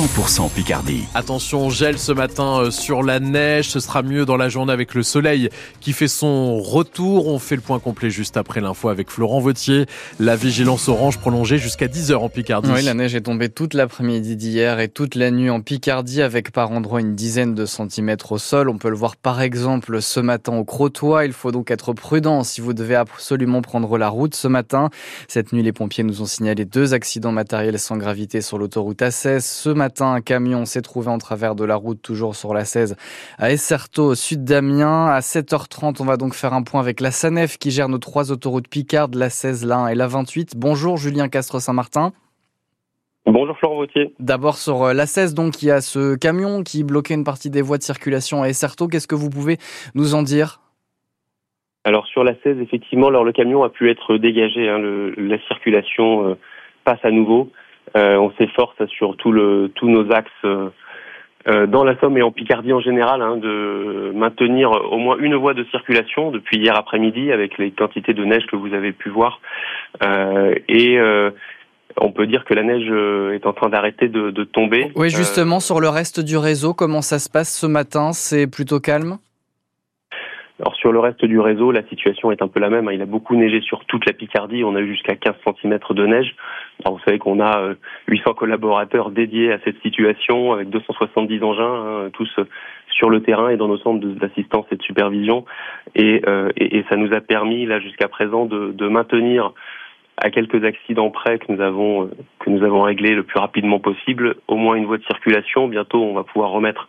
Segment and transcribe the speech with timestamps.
[0.00, 1.04] 100% Picardie.
[1.14, 3.68] Attention, gel ce matin euh, sur la neige.
[3.68, 7.26] Ce sera mieux dans la journée avec le soleil qui fait son retour.
[7.26, 9.84] On fait le point complet juste après l'info avec Florent Vautier.
[10.18, 12.70] La vigilance orange prolongée jusqu'à 10h en Picardie.
[12.72, 16.50] Oui, la neige est tombée toute l'après-midi d'hier et toute la nuit en Picardie avec
[16.50, 18.70] par endroits une dizaine de centimètres au sol.
[18.70, 21.26] On peut le voir par exemple ce matin au Crotoy.
[21.26, 24.88] Il faut donc être prudent si vous devez absolument prendre la route ce matin.
[25.28, 29.40] Cette nuit, les pompiers nous ont signalé deux accidents matériels sans gravité sur l'autoroute A16.
[29.40, 32.96] Ce matin, un camion s'est trouvé en travers de la route, toujours sur la 16,
[33.38, 35.06] à Esserto, au sud d'Amiens.
[35.06, 38.30] À 7h30, on va donc faire un point avec la SANEF qui gère nos trois
[38.32, 40.52] autoroutes Picarde, la 16, la 1 et la 28.
[40.56, 42.12] Bonjour Julien Castre-Saint-Martin.
[43.26, 44.14] Bonjour Florent Vautier.
[44.18, 47.50] D'abord sur euh, la 16, donc il y a ce camion qui bloquait une partie
[47.50, 48.88] des voies de circulation à Esserto.
[48.88, 49.58] Qu'est-ce que vous pouvez
[49.94, 50.60] nous en dire?
[51.84, 54.68] Alors sur la 16, effectivement, alors, le camion a pu être dégagé.
[54.68, 56.34] Hein, le, la circulation euh,
[56.84, 57.50] passe à nouveau.
[57.96, 60.68] Euh, on s'efforce sur tout le, tous nos axes euh,
[61.48, 65.34] euh, dans la Somme et en Picardie en général hein, de maintenir au moins une
[65.34, 69.08] voie de circulation depuis hier après-midi avec les quantités de neige que vous avez pu
[69.08, 69.40] voir.
[70.68, 70.98] et
[72.00, 72.88] on peut dire que la neige
[73.34, 74.92] est en train d'arrêter de, de, tomber.
[74.94, 78.12] Oui, justement, sur le reste du réseau, comment ça se passe ce matin?
[78.12, 79.18] C'est plutôt calme?
[80.60, 82.88] Alors sur le reste du réseau, la situation est un peu la même.
[82.88, 82.92] Hein.
[82.92, 84.62] Il a beaucoup neigé sur toute la Picardie.
[84.62, 86.34] On a eu jusqu'à 15 cm de neige.
[86.84, 87.74] Alors vous savez qu'on a
[88.08, 92.44] 800 euh, collaborateurs dédiés à cette situation avec 270 engins, hein, tous euh,
[92.90, 95.46] sur le terrain et dans nos centres d'assistance et de supervision.
[95.98, 99.52] Euh, et, ça nous a permis là jusqu'à présent de, de maintenir
[100.22, 104.34] à quelques accidents près que nous avons que nous avons réglés le plus rapidement possible,
[104.48, 105.68] au moins une voie de circulation.
[105.68, 106.88] Bientôt, on va pouvoir remettre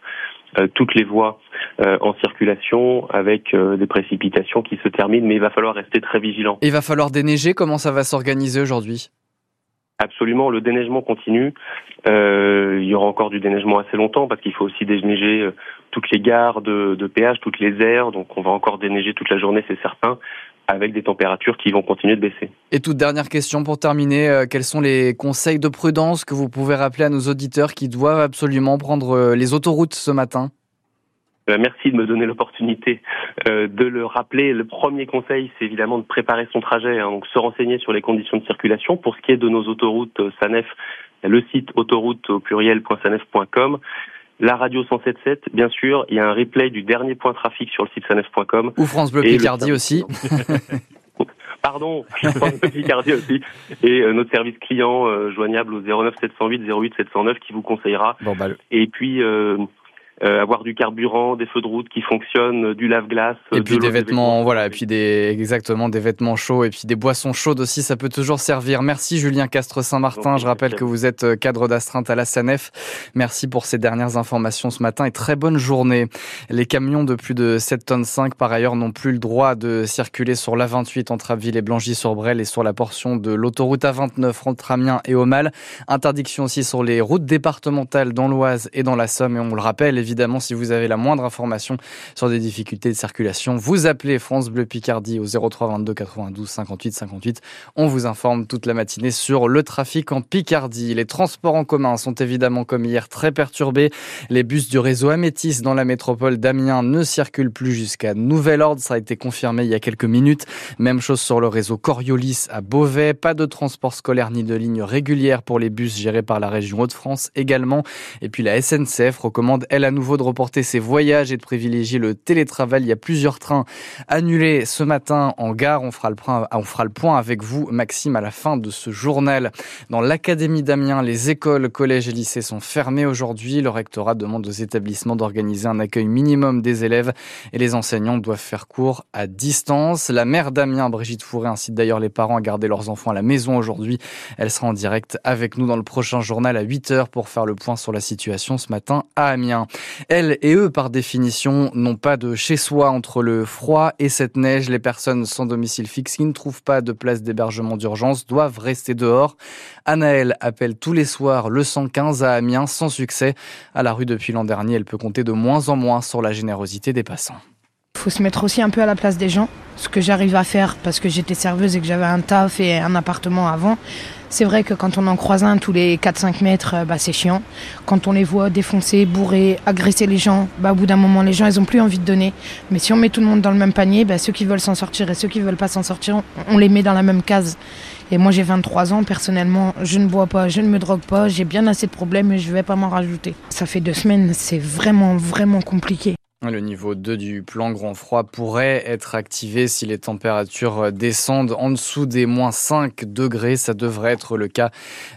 [0.74, 1.40] toutes les voies
[1.80, 6.02] euh, en circulation avec euh, des précipitations qui se terminent, mais il va falloir rester
[6.02, 6.60] très vigilant.
[6.62, 9.10] il va falloir déneiger, comment ça va s'organiser aujourd'hui?
[9.98, 11.54] Absolument, le déneigement continue.
[12.08, 15.50] Euh, il y aura encore du déneigement assez longtemps parce qu'il faut aussi déneiger
[15.92, 18.12] toutes les gares de, de péage, toutes les aires.
[18.12, 20.20] Donc on va encore déneiger toute la journée, c'est certain
[20.68, 22.52] avec des températures qui vont continuer de baisser.
[22.72, 26.50] Et toute dernière question pour terminer, euh, quels sont les conseils de prudence que vous
[26.50, 30.50] pouvez rappeler à nos auditeurs qui doivent absolument prendre euh, les autoroutes ce matin?
[31.50, 33.02] Euh, Merci de me donner l'opportunité
[33.46, 34.54] de le rappeler.
[34.54, 38.02] Le premier conseil, c'est évidemment de préparer son trajet, hein, donc se renseigner sur les
[38.02, 38.98] conditions de circulation.
[38.98, 40.66] Pour ce qui est de nos autoroutes SANEF,
[41.24, 43.80] le site autoroute au pluriel.sanef.com
[44.42, 46.06] la radio 107.7, bien sûr.
[46.10, 48.74] Il y a un replay du dernier point trafic sur le site sanef.com.
[48.76, 50.04] Ou France Bleu Picardie aussi.
[51.62, 52.04] Pardon,
[52.36, 53.42] France Bleu Picardie aussi.
[53.84, 58.18] Et euh, notre service client euh, joignable au 09 708 08 709 qui vous conseillera.
[58.22, 59.22] Bon, bah, Et puis,
[60.24, 63.38] euh, euh, avoir du carburant, des feux de route qui fonctionnent, du lave-glace.
[63.54, 66.96] Et puis des vêtements, voilà, et puis des, exactement, des vêtements chauds et puis des
[66.96, 68.82] boissons chaudes aussi, ça peut toujours servir.
[68.82, 70.38] Merci Julien Castre-Saint-Martin.
[70.38, 72.72] Je rappelle que vous êtes euh, cadre d'astreinte à la SANEF.
[73.16, 76.08] Merci pour ces dernières informations ce matin et très bonne journée.
[76.50, 79.86] Les camions de plus de 7 tonnes 5 par ailleurs n'ont plus le droit de
[79.86, 84.72] circuler sur l'A28 entre Abbeville et Blangy-sur-Brel et sur la portion de l'autoroute A29 entre
[84.72, 85.52] Amiens et Aumale.
[85.88, 89.62] Interdiction aussi sur les routes départementales dans l'Oise et dans la Somme et on le
[89.62, 91.78] rappelle évidemment évidemment, si vous avez la moindre information
[92.16, 96.92] sur des difficultés de circulation, vous appelez France Bleu Picardie au 03 22 92 58
[96.92, 97.42] 58.
[97.78, 100.94] On vous informe toute la matinée sur le trafic en Picardie.
[100.94, 103.90] Les transports en commun sont évidemment comme hier très perturbés.
[104.30, 108.82] Les bus du réseau Amétis dans la métropole d'Amiens ne circulent plus jusqu'à nouvel ordre.
[108.82, 110.46] Ça a été confirmé il y a quelques minutes.
[110.78, 113.14] Même chose sur le réseau Coriolis à Beauvais.
[113.14, 116.82] Pas de transport scolaire ni de ligne régulière pour les bus gérés par la région
[116.82, 117.84] Hauts-de-France également.
[118.22, 122.00] Et puis la SNCF recommande elle à nouveau de reporter ses voyages et de privilégier
[122.00, 122.82] le télétravail.
[122.82, 123.66] Il y a plusieurs trains
[124.08, 125.84] annulés ce matin en gare.
[125.84, 128.72] On fera le point, on fera le point avec vous, Maxime, à la fin de
[128.72, 129.52] ce journal.
[129.92, 133.62] Dans l'Académie d'Amiens, les écoles, collèges et lycées sont fermés aujourd'hui.
[133.62, 137.14] Le rectorat demande aux établissements d'organiser un accueil minimum des élèves
[137.54, 140.10] et les enseignants doivent faire cours à distance.
[140.10, 143.22] La mère d'Amiens, Brigitte Fourré, incite d'ailleurs les parents à garder leurs enfants à la
[143.22, 144.00] maison aujourd'hui.
[144.40, 147.54] Elle sera en direct avec nous dans le prochain journal à 8h pour faire le
[147.54, 149.68] point sur la situation ce matin à Amiens.
[150.10, 154.70] Elles et eux, par définition, n'ont pas de chez-soi entre le froid et cette neige.
[154.70, 158.94] Les personnes sans domicile fixe qui ne trouvent pas de place d'hébergement d'urgence doivent rester
[158.94, 159.38] dehors.
[159.86, 163.36] Anaëlle appelle tous les soirs le 115 à Amiens sans succès.
[163.74, 166.32] À la rue depuis l'an dernier, elle peut compter de moins en moins sur la
[166.32, 167.36] générosité des passants.
[168.02, 170.44] Faut se mettre aussi un peu à la place des gens, ce que j'arrive à
[170.44, 173.78] faire parce que j'étais serveuse et que j'avais un taf et un appartement avant.
[174.32, 177.14] C'est vrai que quand on en croise un tous les 4-5 mètres, euh, bah, c'est
[177.14, 177.44] chiant.
[177.86, 181.32] Quand on les voit défoncer, bourrer, agresser les gens, bah, au bout d'un moment, les
[181.32, 182.34] gens, ils ont plus envie de donner.
[182.72, 184.60] Mais si on met tout le monde dans le même panier, bah, ceux qui veulent
[184.60, 187.22] s'en sortir et ceux qui veulent pas s'en sortir, on les met dans la même
[187.22, 187.56] case.
[188.10, 191.28] Et moi j'ai 23 ans, personnellement, je ne bois pas, je ne me drogue pas,
[191.28, 193.36] j'ai bien assez de problèmes et je vais pas m'en rajouter.
[193.50, 196.16] Ça fait deux semaines, c'est vraiment, vraiment compliqué.
[196.44, 201.70] Le niveau 2 du plan grand froid pourrait être activé si les températures descendent en
[201.70, 203.58] dessous des moins 5 degrés.
[203.58, 204.72] Ça devrait être le cas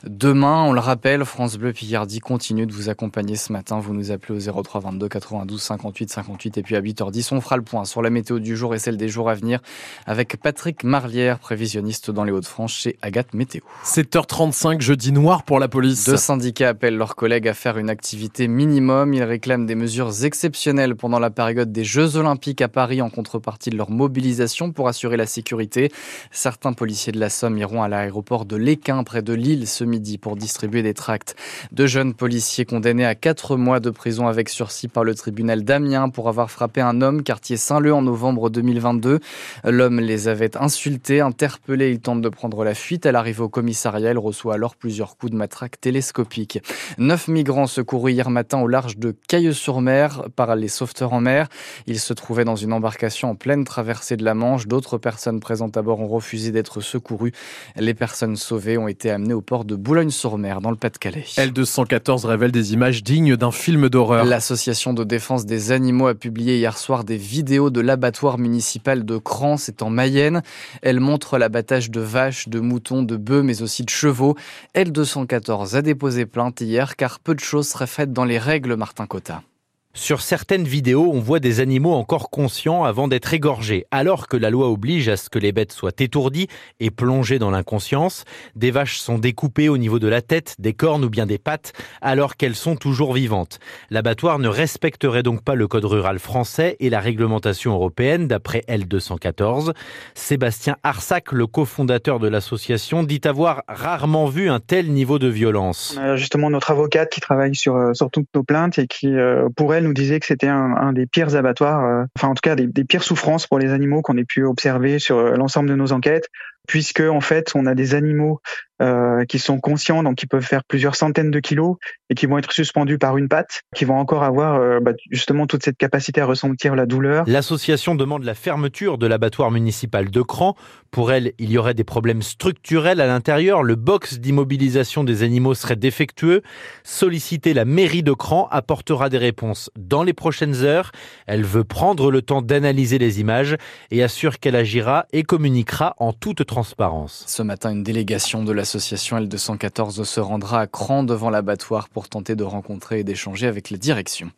[0.07, 0.65] demain.
[0.65, 3.79] On le rappelle, France Bleu Picardie continue de vous accompagner ce matin.
[3.81, 7.57] Vous nous appelez au 03 22 92 58 58 et puis à 8h10, on fera
[7.57, 9.61] le point sur la météo du jour et celle des jours à venir
[10.05, 13.63] avec Patrick Marlière, prévisionniste dans les Hauts-de-France chez Agathe Météo.
[13.87, 16.05] 7h35, jeudi noir pour la police.
[16.05, 19.15] Deux syndicats appellent leurs collègues à faire une activité minimum.
[19.15, 23.71] Ils réclament des mesures exceptionnelles pendant la période des Jeux Olympiques à Paris en contrepartie
[23.71, 25.91] de leur mobilisation pour assurer la sécurité.
[26.31, 30.19] Certains policiers de la Somme iront à l'aéroport de l'Équin près de Lille ce midi
[30.19, 31.37] pour distribuer des tracts.
[31.73, 36.09] Deux jeunes policiers condamnés à quatre mois de prison avec sursis par le tribunal d'Amiens
[36.09, 39.21] pour avoir frappé un homme quartier Saint-Leu en novembre 2022.
[39.65, 41.91] L'homme les avait insultés, interpellés.
[41.91, 43.07] Il tente de prendre la fuite.
[43.07, 46.61] À l'arrivée au commissariat, il reçoit alors plusieurs coups de matraque télescopique.
[46.99, 51.49] Neuf migrants secourus hier matin au large de Cailleux-sur-Mer par les sauveteurs en mer.
[51.87, 54.67] Il se trouvait dans une embarcation en pleine traversée de la Manche.
[54.67, 57.33] D'autres personnes présentes à bord ont refusé d'être secourues.
[57.77, 61.25] Les personnes sauvées ont été amenées au port de Boulogne-sur-Mer, dans le Pas-de-Calais.
[61.37, 64.25] L214 révèle des images dignes d'un film d'horreur.
[64.25, 69.17] L'association de défense des animaux a publié hier soir des vidéos de l'abattoir municipal de
[69.19, 70.43] Cran, c'est en Mayenne.
[70.83, 74.37] Elle montre l'abattage de vaches, de moutons, de bœufs, mais aussi de chevaux.
[74.75, 79.07] L214 a déposé plainte hier car peu de choses seraient faites dans les règles, Martin
[79.07, 79.43] Cotta.
[79.97, 84.51] Sur certaines vidéos, on voit des animaux encore conscients avant d'être égorgés, alors que la
[84.51, 86.49] loi oblige à ce que les bêtes soient étourdies
[86.81, 88.25] et plongées dans l'inconscience.
[88.57, 91.75] Des vaches sont découpées au niveau de la tête, des cornes ou bien des pattes,
[92.03, 93.61] alors qu'elles sont toujours vivantes.
[93.89, 99.75] L'abattoir ne respecterait donc pas le code rural français et la réglementation européenne d'après L214.
[100.15, 105.97] Sébastien Arsac, le cofondateur de l'association, dit avoir rarement vu un tel niveau de violence.
[106.17, 109.84] justement notre avocate qui travaille sur, euh, toutes nos plaintes et qui, euh, pour elle,
[109.85, 112.85] nous disait que c'était un, des pires abattoirs, euh, enfin en tout cas des, des,
[112.85, 116.29] pires souffrances pour les animaux qu'on ait pu observer sur euh, l'ensemble de nos enquêtes,
[116.67, 118.41] puisque en fait on a des animaux
[118.83, 121.77] euh, qui sont conscients, donc qui peuvent faire plusieurs centaines de kilos
[122.11, 125.47] et qui vont être suspendus par une patte, qui vont encore avoir euh, bah, justement
[125.47, 127.25] toute cette capacité à ressentir la douleur.
[127.29, 130.57] L'association demande la fermeture de l'abattoir municipal de Cran.
[130.91, 133.63] Pour elle, il y aurait des problèmes structurels à l'intérieur.
[133.63, 136.43] Le box d'immobilisation des animaux serait défectueux.
[136.83, 140.91] Solliciter la mairie de Cran apportera des réponses dans les prochaines heures.
[141.27, 143.57] Elle veut prendre le temps d'analyser les images
[143.93, 146.54] et assure qu'elle agira et communiquera en toute transparence.
[147.27, 152.09] Ce matin, une délégation de la L'association L214 se rendra à Cran devant l'abattoir pour
[152.09, 154.31] tenter de rencontrer et d'échanger avec les directions.